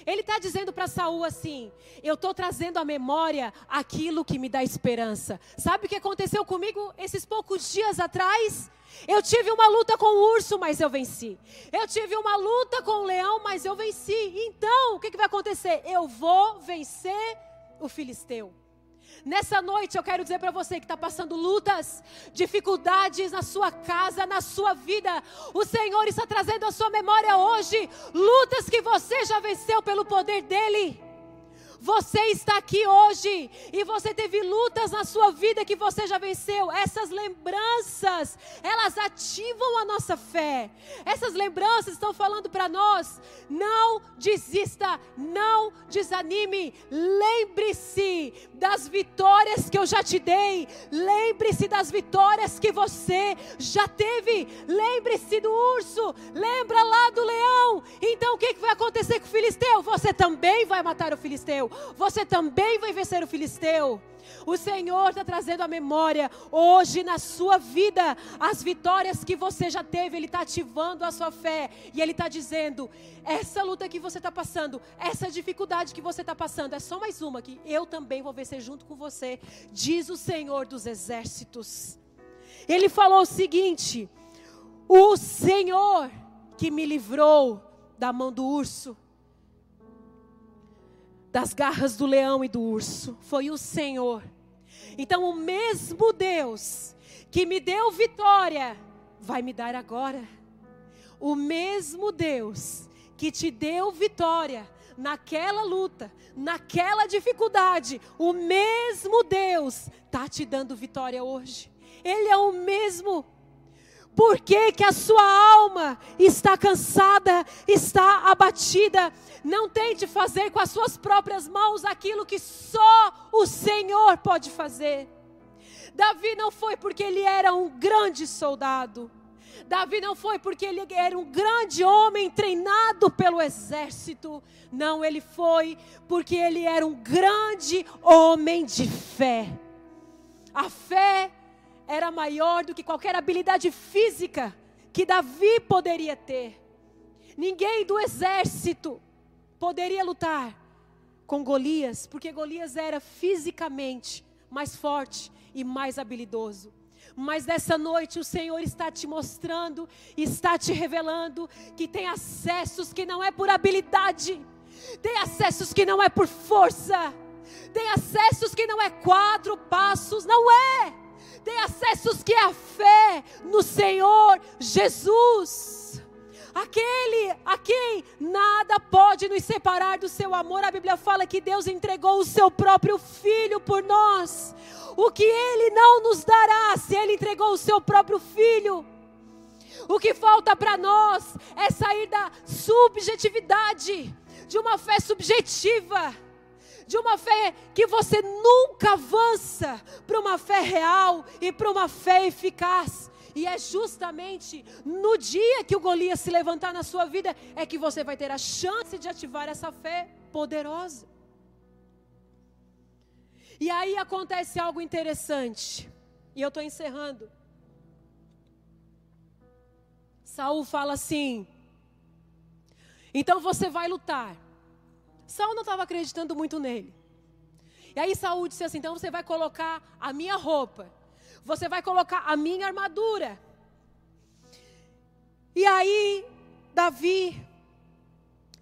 [0.05, 4.63] Ele está dizendo para Saul assim: Eu estou trazendo à memória aquilo que me dá
[4.63, 5.39] esperança.
[5.57, 8.71] Sabe o que aconteceu comigo esses poucos dias atrás?
[9.07, 11.37] Eu tive uma luta com o urso, mas eu venci.
[11.71, 14.13] Eu tive uma luta com o leão, mas eu venci.
[14.13, 15.81] Então, o que, que vai acontecer?
[15.85, 17.37] Eu vou vencer
[17.79, 18.53] o filisteu.
[19.25, 24.25] Nessa noite eu quero dizer para você que está passando lutas, dificuldades na sua casa,
[24.25, 25.23] na sua vida.
[25.53, 30.41] O Senhor está trazendo à sua memória hoje lutas que você já venceu pelo poder
[30.41, 31.12] dEle.
[31.83, 36.71] Você está aqui hoje e você teve lutas na sua vida que você já venceu.
[36.71, 40.71] Essas lembranças, elas ativam a nossa fé.
[41.03, 43.19] Essas lembranças estão falando para nós:
[43.49, 46.73] não desista, não desanime.
[46.89, 50.69] Lembre-se das vitórias que eu já te dei.
[50.89, 54.47] Lembre-se das vitórias que você já teve.
[54.69, 56.15] Lembre-se do urso.
[56.33, 57.83] Lembra lá do leão.
[58.01, 59.81] Então o que vai acontecer com o filisteu?
[59.81, 64.01] Você também vai matar o filisteu você também vai vencer o filisteu.
[64.45, 69.83] O Senhor está trazendo a memória hoje na sua vida as vitórias que você já
[69.83, 70.17] teve.
[70.17, 72.89] Ele está ativando a sua fé e Ele está dizendo:
[73.23, 77.21] essa luta que você está passando, essa dificuldade que você está passando, é só mais
[77.21, 79.39] uma que eu também vou vencer junto com você,
[79.71, 81.97] diz o Senhor dos Exércitos.
[82.67, 84.09] Ele falou o seguinte:
[84.87, 86.09] o Senhor
[86.57, 87.61] que me livrou
[87.97, 88.97] da mão do urso
[91.33, 94.23] das garras do leão e do urso, foi o Senhor.
[94.95, 96.95] Então, o mesmo Deus
[97.31, 98.77] que me deu vitória,
[99.19, 100.23] vai me dar agora.
[101.19, 110.29] O mesmo Deus que te deu vitória naquela luta, naquela dificuldade, o mesmo Deus está
[110.29, 111.71] te dando vitória hoje.
[112.03, 113.25] Ele é o mesmo.
[114.15, 115.23] Por que, que a sua
[115.53, 119.11] alma está cansada, está abatida?
[119.43, 125.09] Não tente fazer com as suas próprias mãos aquilo que só o Senhor pode fazer.
[125.95, 129.09] Davi não foi porque ele era um grande soldado.
[129.67, 134.43] Davi não foi porque ele era um grande homem treinado pelo exército.
[134.71, 139.47] Não, ele foi porque ele era um grande homem de fé.
[140.53, 141.31] A fé
[141.93, 144.55] era maior do que qualquer habilidade física
[144.91, 146.59] que Davi poderia ter.
[147.37, 149.01] Ninguém do exército
[149.59, 150.57] poderia lutar
[151.25, 156.73] com Golias, porque Golias era fisicamente mais forte e mais habilidoso.
[157.15, 163.05] Mas nessa noite o Senhor está te mostrando, está te revelando que tem acessos que
[163.05, 164.43] não é por habilidade,
[165.01, 167.13] tem acessos que não é por força,
[167.73, 171.02] tem acessos que não é quatro passos, não é.
[171.43, 176.01] Tem acessos que é a fé no Senhor Jesus.
[176.53, 180.63] Aquele a quem nada pode nos separar do seu amor.
[180.63, 184.53] A Bíblia fala que Deus entregou o seu próprio filho por nós
[184.95, 188.85] o que Ele não nos dará se Ele entregou o seu próprio filho.
[189.87, 194.13] O que falta para nós é sair da subjetividade,
[194.47, 196.15] de uma fé subjetiva,
[196.87, 202.27] de uma fé que você nunca avança para uma fé real e para uma fé
[202.27, 203.11] eficaz.
[203.35, 207.77] E é justamente no dia que o Golias se levantar na sua vida é que
[207.77, 211.07] você vai ter a chance de ativar essa fé poderosa.
[213.59, 215.89] E aí acontece algo interessante.
[216.35, 217.31] E eu estou encerrando.
[220.23, 221.47] Saul fala assim:
[223.13, 224.35] Então você vai lutar.
[225.35, 226.93] Saul não estava acreditando muito nele.
[227.95, 230.87] E aí Saul disse assim: Então você vai colocar a minha roupa.
[231.43, 233.39] Você vai colocar a minha armadura.
[235.55, 236.23] E aí
[236.71, 237.43] Davi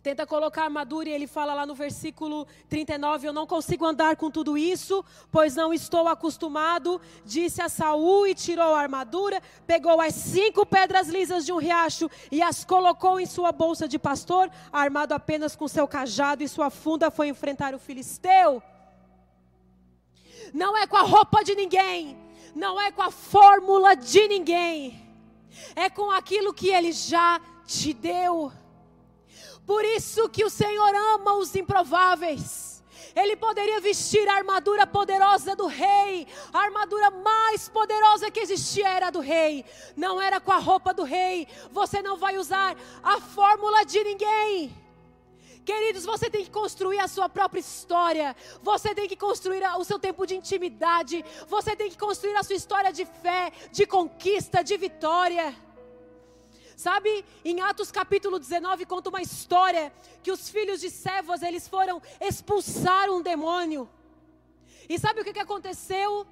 [0.01, 4.31] tenta colocar armadura e ele fala lá no versículo 39, eu não consigo andar com
[4.31, 10.15] tudo isso, pois não estou acostumado, disse a Saul e tirou a armadura, pegou as
[10.15, 15.13] cinco pedras lisas de um riacho e as colocou em sua bolsa de pastor, armado
[15.13, 18.61] apenas com seu cajado e sua funda foi enfrentar o filisteu.
[20.53, 22.17] Não é com a roupa de ninguém,
[22.55, 25.01] não é com a fórmula de ninguém,
[25.75, 28.51] é com aquilo que ele já te deu.
[30.01, 32.83] Isso que o Senhor ama os improváveis.
[33.15, 36.27] Ele poderia vestir a armadura poderosa do rei.
[36.51, 39.63] A armadura mais poderosa que existia era do rei.
[39.95, 41.47] Não era com a roupa do rei.
[41.71, 44.75] Você não vai usar a fórmula de ninguém.
[45.63, 48.35] Queridos, você tem que construir a sua própria história.
[48.63, 51.23] Você tem que construir o seu tempo de intimidade.
[51.47, 55.55] Você tem que construir a sua história de fé, de conquista, de vitória.
[56.81, 62.01] Sabe, em Atos capítulo 19 conta uma história que os filhos de Sévas, eles foram
[62.19, 63.87] expulsar um demônio.
[64.89, 66.25] E sabe o que, que aconteceu?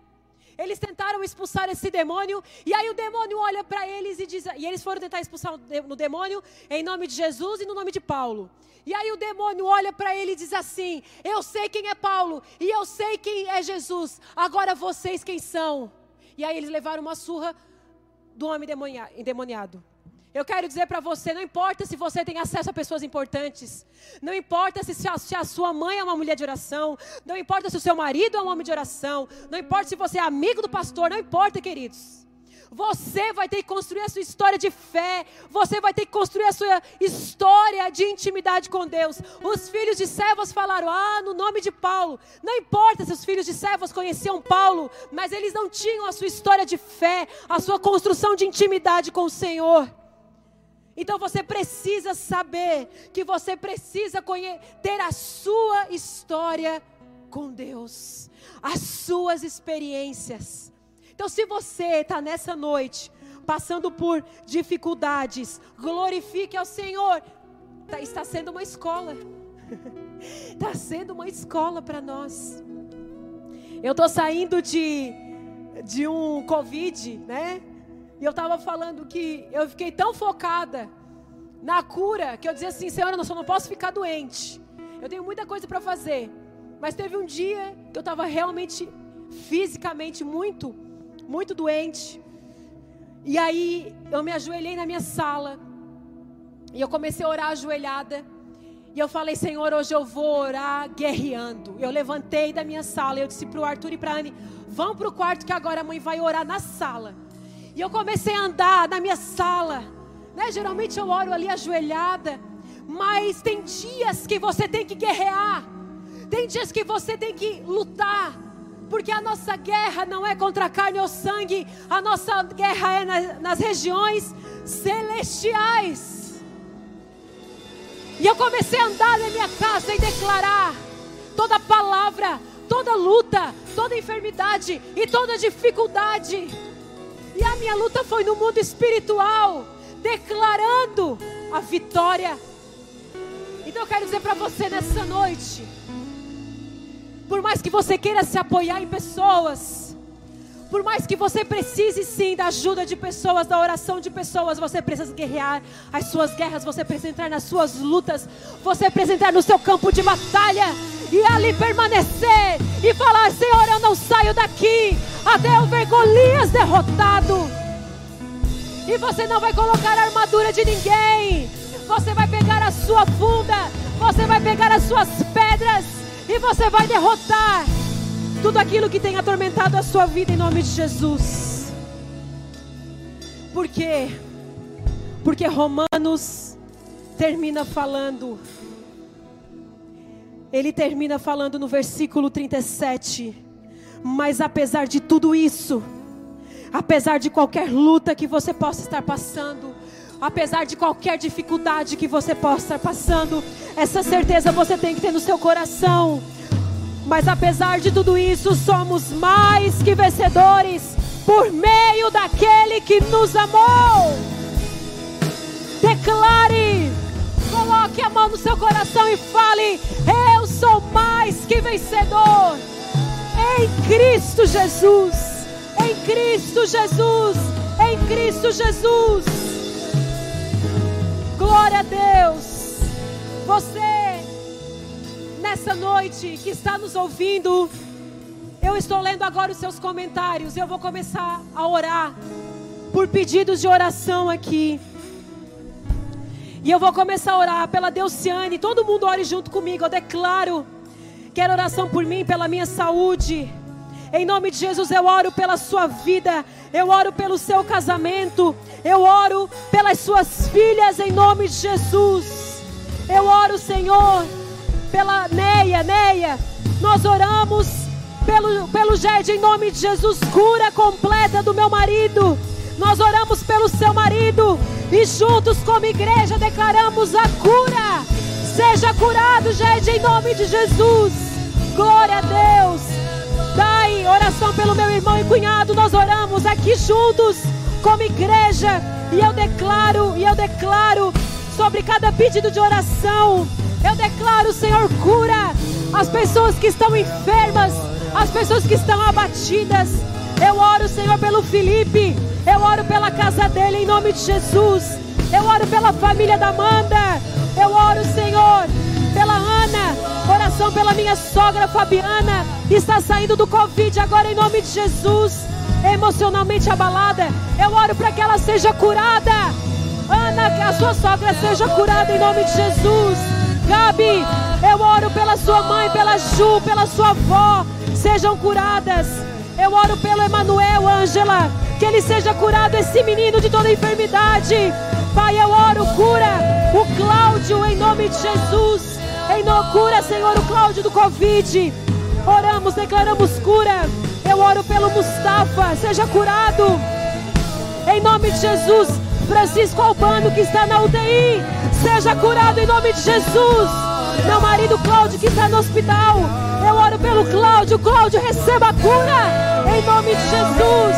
[0.57, 4.65] Eles tentaram expulsar esse demônio, e aí o demônio olha para eles e diz, e
[4.65, 8.49] eles foram tentar expulsar o demônio em nome de Jesus e no nome de Paulo.
[8.87, 12.41] E aí o demônio olha para ele e diz assim: Eu sei quem é Paulo
[12.59, 14.19] e eu sei quem é Jesus.
[14.35, 15.91] Agora vocês quem são?
[16.35, 17.55] E aí eles levaram uma surra
[18.35, 18.67] do homem
[19.15, 19.83] endemoniado.
[20.39, 23.85] Eu quero dizer para você: não importa se você tem acesso a pessoas importantes,
[24.21, 27.69] não importa se a, se a, sua mãe é uma mulher de oração, não importa
[27.69, 30.61] se o seu marido é um homem de oração, não importa se você é amigo
[30.61, 32.19] do pastor, não importa, queridos.
[32.71, 36.45] Você vai ter que construir a sua história de fé, você vai ter que construir
[36.45, 39.19] a sua história de intimidade com Deus.
[39.43, 42.17] Os filhos de servos falaram: Ah, no nome de Paulo.
[42.41, 46.27] Não importa se os filhos de servos conheciam Paulo, mas eles não tinham a sua
[46.27, 49.98] história de fé, a sua construção de intimidade com o Senhor.
[51.01, 54.21] Então você precisa saber que você precisa
[54.81, 56.83] ter a sua história
[57.29, 58.29] com Deus,
[58.61, 60.73] as suas experiências.
[61.09, 63.09] Então, se você está nessa noite
[63.45, 67.23] passando por dificuldades, glorifique ao Senhor.
[67.87, 69.15] Tá, está sendo uma escola.
[70.19, 72.61] Está sendo uma escola para nós.
[73.81, 75.13] Eu estou saindo de,
[75.85, 77.61] de um Covid, né?
[78.19, 80.89] E eu estava falando que eu fiquei tão focada
[81.61, 84.61] na cura que eu dizia assim: Senhor, eu só não posso ficar doente.
[85.01, 86.29] Eu tenho muita coisa para fazer.
[86.81, 88.87] Mas teve um dia que eu estava realmente,
[89.47, 90.75] fisicamente, muito,
[91.27, 92.21] muito doente.
[93.23, 95.59] E aí eu me ajoelhei na minha sala.
[96.73, 98.25] E eu comecei a orar ajoelhada.
[98.95, 101.75] E eu falei, Senhor, hoje eu vou orar guerreando.
[101.79, 103.19] Eu levantei da minha sala.
[103.19, 104.33] Eu disse para o Arthur e para a Anne:
[104.67, 107.15] Vão para o quarto que agora a mãe vai orar na sala.
[107.75, 109.83] E eu comecei a andar na minha sala.
[110.35, 110.51] Né?
[110.51, 112.39] Geralmente eu oro ali ajoelhada.
[112.87, 115.63] Mas tem dias que você tem que guerrear.
[116.29, 118.37] Tem dias que você tem que lutar.
[118.89, 121.67] Porque a nossa guerra não é contra carne ou sangue.
[121.89, 124.33] A nossa guerra é nas, nas regiões
[124.65, 126.41] celestiais.
[128.19, 130.75] E eu comecei a andar na minha casa e declarar
[131.37, 136.49] toda palavra, toda luta, toda enfermidade e toda dificuldade.
[137.39, 139.65] E a minha luta foi no mundo espiritual,
[140.01, 141.17] declarando
[141.53, 142.37] a vitória.
[143.65, 145.65] Então eu quero dizer para você nessa noite,
[147.29, 149.95] por mais que você queira se apoiar em pessoas,
[150.69, 154.81] por mais que você precise sim da ajuda de pessoas, da oração de pessoas, você
[154.81, 158.27] precisa guerrear as suas guerras, você precisa entrar nas suas lutas,
[158.61, 160.65] você precisa entrar no seu campo de batalha
[161.09, 167.49] e ali permanecer e falar: Senhor, eu não saio daqui até ver Golias derrotado.
[168.87, 171.47] E você não vai colocar a armadura de ninguém,
[171.87, 175.85] você vai pegar a sua funda, você vai pegar as suas pedras
[176.27, 177.65] e você vai derrotar
[178.41, 181.71] tudo aquilo que tem atormentado a sua vida em nome de Jesus.
[183.53, 184.09] Por quê?
[185.23, 186.57] Porque Romanos
[187.17, 188.39] termina falando,
[190.51, 193.48] ele termina falando no versículo 37.
[194.03, 195.83] Mas apesar de tudo isso,
[196.71, 199.75] apesar de qualquer luta que você possa estar passando,
[200.21, 203.43] apesar de qualquer dificuldade que você possa estar passando,
[203.75, 206.21] essa certeza você tem que ter no seu coração.
[207.05, 214.17] Mas apesar de tudo isso, somos mais que vencedores por meio daquele que nos amou.
[215.81, 216.91] Declare,
[217.51, 219.79] coloque a mão no seu coração e fale:
[220.35, 222.57] Eu sou mais que vencedor
[223.57, 225.15] em Cristo Jesus.
[225.83, 227.37] Em Cristo Jesus.
[227.79, 229.25] Em Cristo Jesus.
[231.37, 232.79] Glória a Deus.
[233.45, 233.79] Você,
[235.41, 237.69] nessa noite que está nos ouvindo,
[238.61, 240.55] eu estou lendo agora os seus comentários.
[240.55, 242.13] Eu vou começar a orar
[242.91, 244.79] por pedidos de oração aqui.
[246.63, 248.59] E eu vou começar a orar pela Deuciane.
[248.59, 249.85] Todo mundo ore junto comigo.
[249.85, 250.65] Eu declaro.
[251.39, 253.49] Quero oração por mim, pela minha saúde.
[254.11, 256.43] Em nome de Jesus, eu oro pela sua vida.
[256.73, 258.53] Eu oro pelo seu casamento.
[258.83, 262.61] Eu oro pelas suas filhas em nome de Jesus.
[263.07, 264.25] Eu oro, Senhor,
[264.91, 266.37] pela Neia, Neia.
[266.81, 267.69] Nós oramos
[268.25, 270.19] pelo, pelo Ged em nome de Jesus.
[270.33, 272.37] Cura completa do meu marido.
[272.77, 274.59] Nós oramos pelo seu marido.
[274.91, 278.03] E juntos, como igreja, declaramos a cura.
[278.57, 281.28] Seja curado, Ged, em nome de Jesus.
[281.79, 282.81] Glória a Deus.
[283.55, 285.73] Dai oração pelo meu irmão e cunhado.
[285.73, 287.37] Nós oramos aqui juntos
[287.81, 288.81] como igreja.
[289.13, 291.13] E eu declaro, e eu declaro
[291.55, 293.47] sobre cada pedido de oração.
[293.81, 295.53] Eu declaro, Senhor, cura
[295.93, 297.71] as pessoas que estão enfermas,
[298.13, 299.87] as pessoas que estão abatidas.
[300.45, 302.13] Eu oro, Senhor, pelo Felipe.
[302.45, 304.99] Eu oro pela casa dele em nome de Jesus.
[305.31, 307.21] Eu oro pela família da Amanda.
[307.55, 308.65] Eu oro, Senhor,
[309.09, 310.33] pela Ana.
[310.33, 312.45] Oração pela minha sogra Fabiana.
[312.69, 315.49] Está saindo do Covid agora em nome de Jesus
[315.83, 317.27] emocionalmente abalada,
[317.61, 319.31] eu oro para que ela seja curada.
[320.09, 323.17] Ana, que a sua sogra seja curada em nome de Jesus.
[323.67, 324.25] Gabi,
[324.71, 329.07] eu oro pela sua mãe, pela Ju, pela sua avó, sejam curadas.
[329.57, 334.73] Eu oro pelo Emanuel, Ângela, que ele seja curado, esse menino de toda enfermidade.
[335.13, 336.39] Pai, eu oro, cura
[336.73, 338.99] o Cláudio em nome de Jesus.
[339.35, 341.73] Em no, cura, Senhor, o Cláudio do Covid.
[342.25, 343.85] Oramos, declaramos cura.
[344.29, 346.79] Eu oro pelo Mustafa, seja curado.
[347.87, 348.89] Em nome de Jesus.
[349.27, 351.43] Francisco Albano, que está na UTI,
[351.83, 353.69] seja curado em nome de Jesus.
[354.25, 356.17] Meu marido Cláudio, que está no hospital,
[356.67, 357.77] eu oro pelo Cláudio.
[357.77, 360.95] Cláudio, receba a cura em nome de Jesus.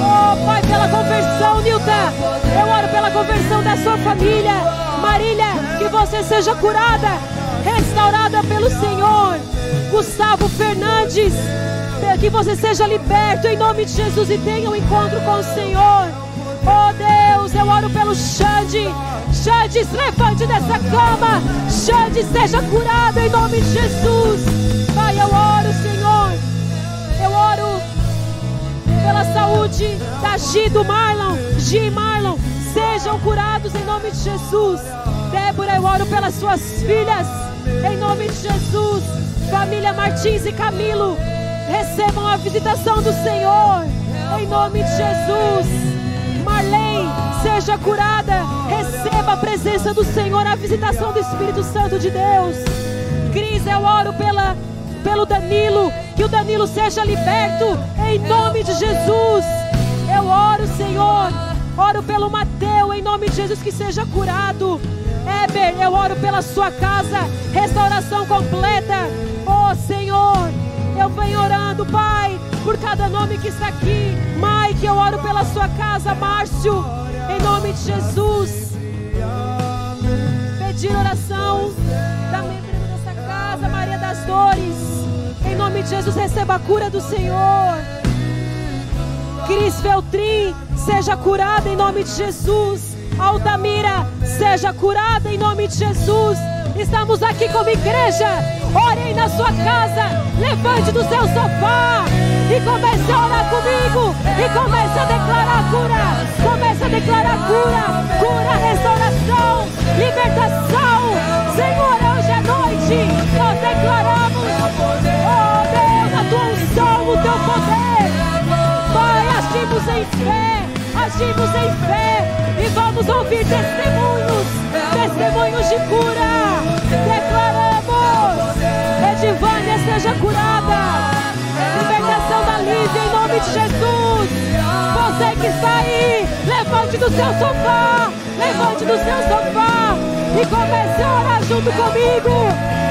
[0.00, 2.12] Oh, Pai, pela conversão, Nilda.
[2.60, 4.54] Eu oro pela conversão da sua família.
[5.02, 5.46] Marília,
[5.78, 7.18] que você seja curada,
[7.64, 9.38] restaurada pelo Senhor.
[9.90, 11.32] Gustavo Fernandes,
[12.20, 16.08] que você seja liberto em nome de Jesus e tenha um encontro com o Senhor.
[16.64, 18.88] Oh Deus, eu oro pelo Xande.
[19.32, 21.40] Xande, levante dessa cama.
[21.70, 24.40] Xande, seja curado em nome de Jesus.
[24.94, 26.32] Pai, eu oro, Senhor.
[27.22, 27.80] Eu oro
[29.02, 31.36] pela saúde da Gi do Marlon.
[31.58, 32.36] Gi Marlon,
[32.78, 34.80] sejam curados em nome de Jesus.
[35.32, 37.26] Débora, eu oro pelas suas filhas.
[37.90, 39.02] Em nome de Jesus.
[39.50, 41.16] Família Martins e Camilo,
[41.66, 43.84] recebam a visitação do Senhor.
[44.38, 45.66] Em nome de Jesus.
[46.44, 47.08] Marlene,
[47.42, 48.44] seja curada.
[48.68, 52.56] Receba a presença do Senhor, a visitação do Espírito Santo de Deus.
[53.32, 54.56] Cris, eu oro pela,
[55.02, 59.44] pelo Danilo, que o Danilo seja liberto, em nome de Jesus.
[60.14, 61.47] Eu oro, Senhor,
[61.78, 64.80] oro pelo Mateu, em nome de Jesus, que seja curado.
[65.44, 67.20] Eber, eu oro pela sua casa,
[67.52, 69.08] restauração completa.
[69.46, 70.50] Oh Senhor,
[70.98, 74.16] eu venho orando, Pai, por cada nome que está aqui.
[74.36, 76.84] Mike, eu oro pela sua casa, Márcio,
[77.30, 78.72] em nome de Jesus.
[80.58, 81.72] Pedir oração
[82.30, 84.76] da membro dessa casa, Maria das Dores.
[85.44, 87.97] Em nome de Jesus, receba a cura do Senhor.
[89.48, 92.94] Cris Feltrin, seja curada em nome de Jesus.
[93.18, 96.38] Altamira, seja curada em nome de Jesus.
[96.76, 98.28] Estamos aqui como igreja.
[98.74, 100.22] Orem na sua casa.
[100.38, 102.04] Levante do seu sofá
[102.54, 104.14] e comece a orar comigo.
[104.36, 106.50] E comece a declarar cura.
[106.50, 107.84] Comece a declarar cura.
[108.20, 111.08] Cura, restauração, libertação.
[111.56, 112.98] Senhor, hoje à noite
[113.38, 114.44] nós declaramos.
[115.24, 117.87] Oh Deus, a tua unção, o teu poder.
[119.68, 120.64] Agimos em fé.
[120.96, 122.24] Agimos em fé
[122.58, 124.46] e vamos ouvir testemunhos,
[124.94, 126.62] testemunhos de cura.
[127.04, 128.56] Declaramos:
[129.12, 131.10] Edivânia seja curada,
[131.82, 134.28] libertação da Lívia em nome de Jesus.
[134.94, 139.96] Você que está aí, levante do seu sofá, levante do seu sofá
[140.40, 142.88] e comece a orar junto comigo.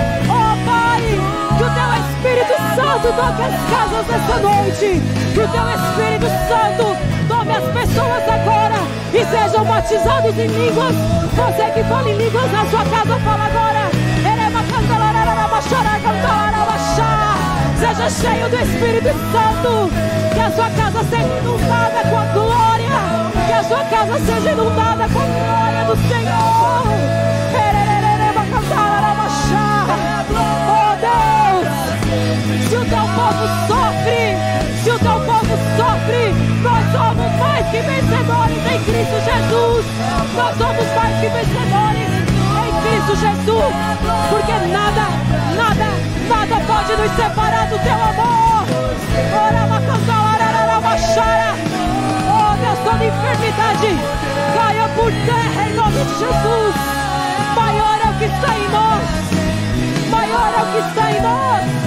[2.78, 5.02] Santo toque as casas nessa noite,
[5.34, 6.96] que o teu Espírito Santo
[7.28, 8.76] tome as pessoas agora
[9.12, 10.96] e sejam batizados em línguas.
[11.34, 13.68] Você que fala em línguas na sua casa, fala agora.
[17.80, 19.90] Seja cheio do Espírito Santo.
[20.34, 22.92] Que a sua casa seja inundada com a glória.
[23.48, 26.78] Que a sua casa seja inundada com a glória do Senhor.
[32.70, 34.36] Se o teu povo sofre,
[34.84, 39.86] se o teu povo sofre, nós somos mais que vencedores em Cristo Jesus.
[40.36, 42.10] Nós somos mais que vencedores
[42.64, 43.74] em Cristo Jesus.
[44.30, 45.06] Porque nada,
[45.56, 45.88] nada,
[46.30, 48.48] nada pode nos separar do teu amor.
[52.30, 53.98] Oh Deus, toda enfermidade
[54.56, 56.76] caia por terra em nome de Jesus.
[57.56, 59.04] Maior é o que está em nós.
[60.10, 61.87] Maior é o que está em nós.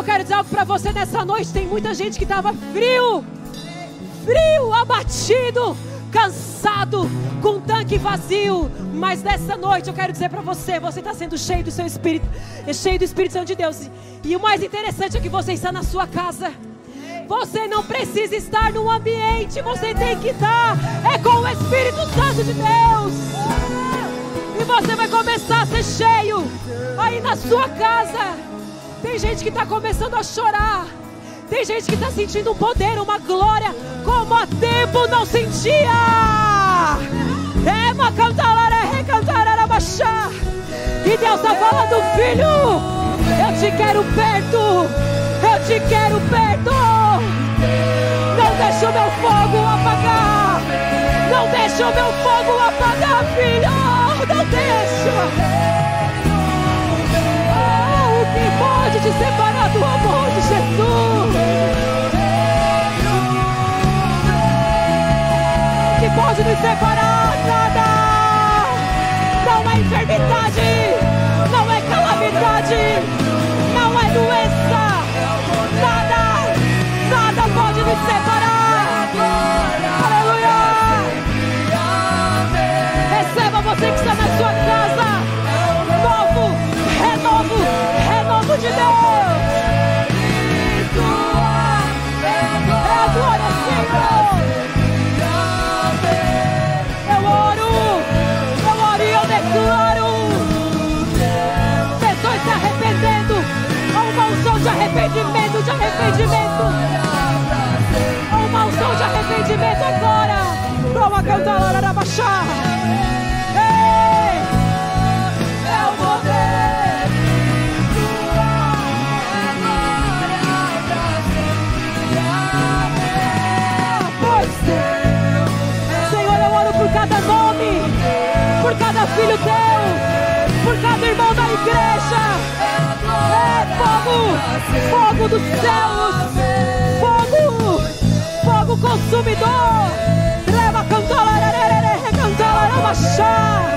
[0.00, 1.52] Eu quero dizer algo para você nessa noite.
[1.52, 3.22] Tem muita gente que estava frio,
[4.24, 5.76] frio, abatido,
[6.10, 7.06] cansado,
[7.42, 8.70] com tanque vazio.
[8.94, 12.26] Mas nessa noite eu quero dizer para você: você está sendo cheio do seu Espírito,
[12.72, 13.90] cheio do Espírito Santo de Deus.
[14.24, 16.50] E o mais interessante é que você está na sua casa.
[17.28, 20.78] Você não precisa estar num ambiente, você tem que estar.
[21.12, 23.12] É com o Espírito Santo de Deus.
[24.58, 26.42] E você vai começar a ser cheio
[26.98, 28.49] aí na sua casa.
[29.02, 30.86] Tem gente que está começando a chorar.
[31.48, 33.74] Tem gente que está sentindo um poder, uma glória,
[34.04, 35.90] como há tempo não sentia.
[37.66, 40.30] É uma cantarara, recantarara, baixar.
[41.04, 42.44] E Deus está falando, filho,
[43.40, 45.10] eu te quero perto.
[45.42, 46.70] Eu te quero perto.
[48.36, 50.60] Não deixe o meu fogo apagar.
[51.30, 54.34] Não deixe o meu fogo apagar, filho.
[54.34, 55.59] Não deixa.
[59.12, 61.34] Separar do amor de Jesus?
[66.00, 67.36] Que pode nos separar?
[67.46, 67.86] Nada.
[69.44, 70.70] Não é enfermidade.
[71.50, 73.19] Não é calamidade.
[109.60, 110.38] Arrependimento agora.
[110.92, 112.44] Toma cantar, Larabachá.
[115.66, 116.40] É o poder.
[128.62, 129.80] Por cada filho teu,
[130.64, 132.22] por cada irmão da igreja.
[133.32, 134.16] É fogo,
[134.90, 136.29] fogo dos céus,
[139.10, 139.90] consumidor.
[140.46, 141.52] Treva cantar,
[142.12, 143.76] cantar, machar.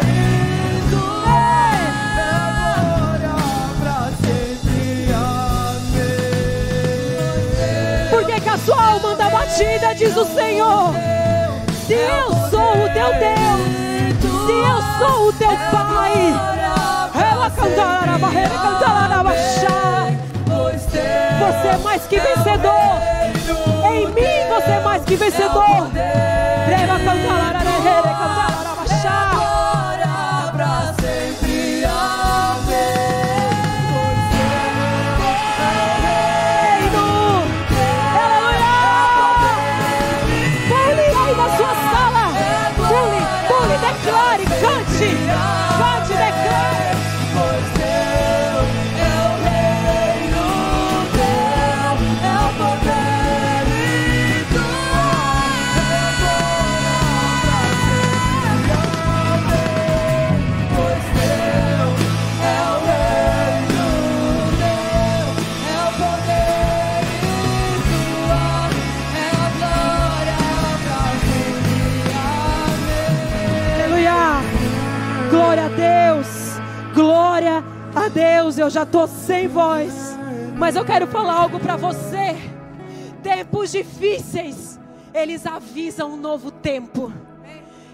[8.11, 10.93] Por que, a sua alma anda batida, diz o Senhor?
[11.87, 13.63] Se eu sou o teu Deus,
[14.45, 16.33] se eu sou o teu Pai,
[17.15, 20.22] ela cantará, barreira cantará, baixar.
[21.43, 23.01] Você é mais que vencedor.
[23.91, 25.89] Em mim você é mais que vencedor.
[25.93, 28.72] Leva cantará, cantará,
[78.63, 80.17] Eu já estou sem voz.
[80.55, 82.33] Mas eu quero falar algo para você.
[83.21, 84.79] Tempos difíceis,
[85.13, 87.11] eles avisam um novo tempo.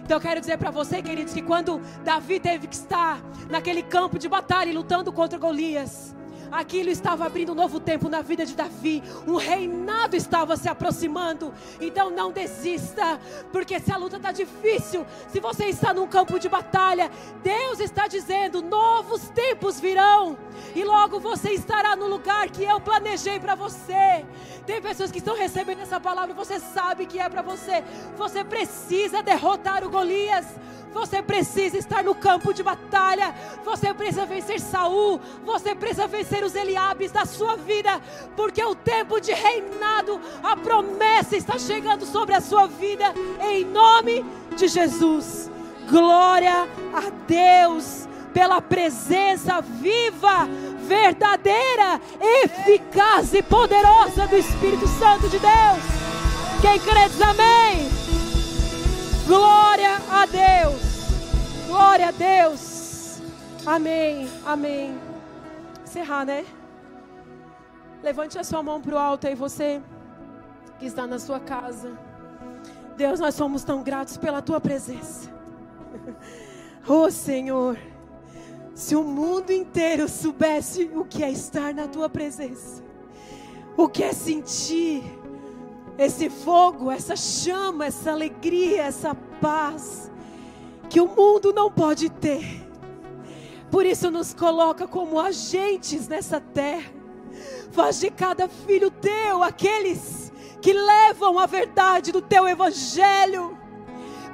[0.04, 4.20] Então eu quero dizer para você, queridos, que quando Davi teve que estar naquele campo
[4.20, 6.16] de batalha lutando contra Golias,
[6.52, 9.04] aquilo estava abrindo um novo tempo na vida de Davi.
[9.28, 11.54] Um reinado estava se aproximando.
[11.80, 13.20] Então não desista,
[13.52, 17.12] porque se a luta está difícil, se você está num campo de batalha,
[17.44, 20.38] Deus está dizendo: novos tempos virão.
[20.76, 24.26] E logo você estará no lugar que eu planejei para você.
[24.66, 27.84] Tem pessoas que estão recebendo essa palavra, você sabe que é para você.
[28.18, 30.46] Você precisa derrotar o Golias.
[30.94, 33.34] Você precisa estar no campo de batalha.
[33.64, 35.20] Você precisa vencer Saul.
[35.46, 38.02] Você precisa vencer os Eliabes da sua vida,
[38.36, 44.26] porque o tempo de reinado, a promessa está chegando sobre a sua vida em nome
[44.56, 45.50] de Jesus.
[45.90, 50.48] Glória a Deus pela presença viva,
[50.82, 56.00] verdadeira, eficaz e poderosa do Espírito Santo de Deus.
[56.62, 57.99] Quem crê diz amém.
[59.30, 60.82] Glória a Deus.
[61.68, 63.22] Glória a Deus.
[63.64, 64.28] Amém.
[64.44, 65.00] Amém.
[65.84, 66.44] Encerrar, né?
[68.02, 69.84] Levante a sua mão para o alto aí, você
[70.80, 71.96] que está na sua casa.
[72.98, 75.30] Deus, nós somos tão gratos pela tua presença.
[76.88, 77.78] Oh, Senhor.
[78.74, 82.82] Se o mundo inteiro soubesse o que é estar na tua presença,
[83.78, 85.19] o que é sentir
[86.00, 90.10] esse fogo, essa chama, essa alegria, essa paz
[90.90, 92.66] que o mundo não pode ter.
[93.70, 96.90] Por isso nos coloca como agentes nessa terra.
[97.72, 100.32] Faz de cada filho teu aqueles
[100.62, 103.58] que levam a verdade do teu evangelho.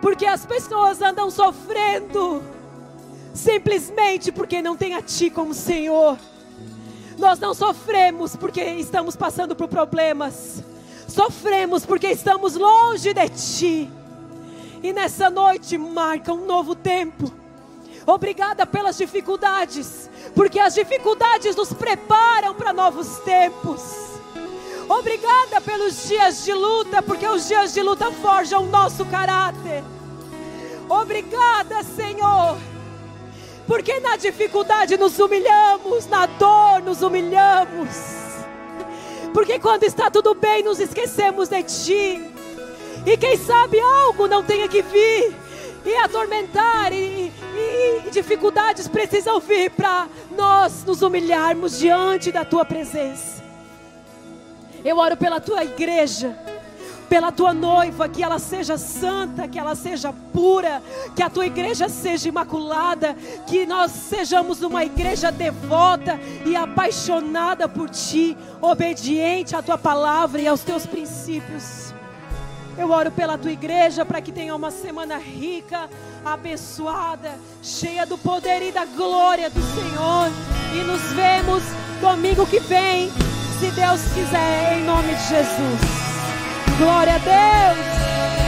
[0.01, 2.43] Porque as pessoas andam sofrendo
[3.33, 6.17] simplesmente porque não tem a ti como Senhor.
[7.17, 10.63] Nós não sofremos porque estamos passando por problemas.
[11.15, 13.89] Sofremos porque estamos longe de ti.
[14.83, 17.31] E nessa noite marca um novo tempo.
[18.05, 23.81] Obrigada pelas dificuldades, porque as dificuldades nos preparam para novos tempos.
[24.89, 29.85] Obrigada pelos dias de luta, porque os dias de luta forjam o nosso caráter.
[30.89, 32.57] Obrigada, Senhor,
[33.65, 38.24] porque na dificuldade nos humilhamos, na dor nos humilhamos.
[39.35, 42.31] Porque quando está tudo bem, nos esquecemos de Ti.
[43.05, 45.35] E quem sabe algo não tenha que vir
[45.85, 52.63] e atormentar, e, e, e dificuldades precisam vir para nós nos humilharmos diante da Tua
[52.63, 53.43] presença.
[54.85, 56.33] Eu oro pela Tua igreja,
[57.09, 60.81] pela tua noiva, que ela seja santa, que ela seja pura,
[61.15, 63.15] que a tua igreja seja imaculada,
[63.47, 70.47] que nós sejamos uma igreja devota e apaixonada por ti, obediente à tua palavra e
[70.47, 71.93] aos teus princípios.
[72.77, 75.89] Eu oro pela tua igreja para que tenha uma semana rica,
[76.25, 80.29] abençoada, cheia do poder e da glória do Senhor.
[80.73, 81.63] E nos vemos
[82.01, 83.09] domingo que vem,
[83.59, 86.24] se Deus quiser, em nome de Jesus.
[86.77, 88.44] Glória a Deus.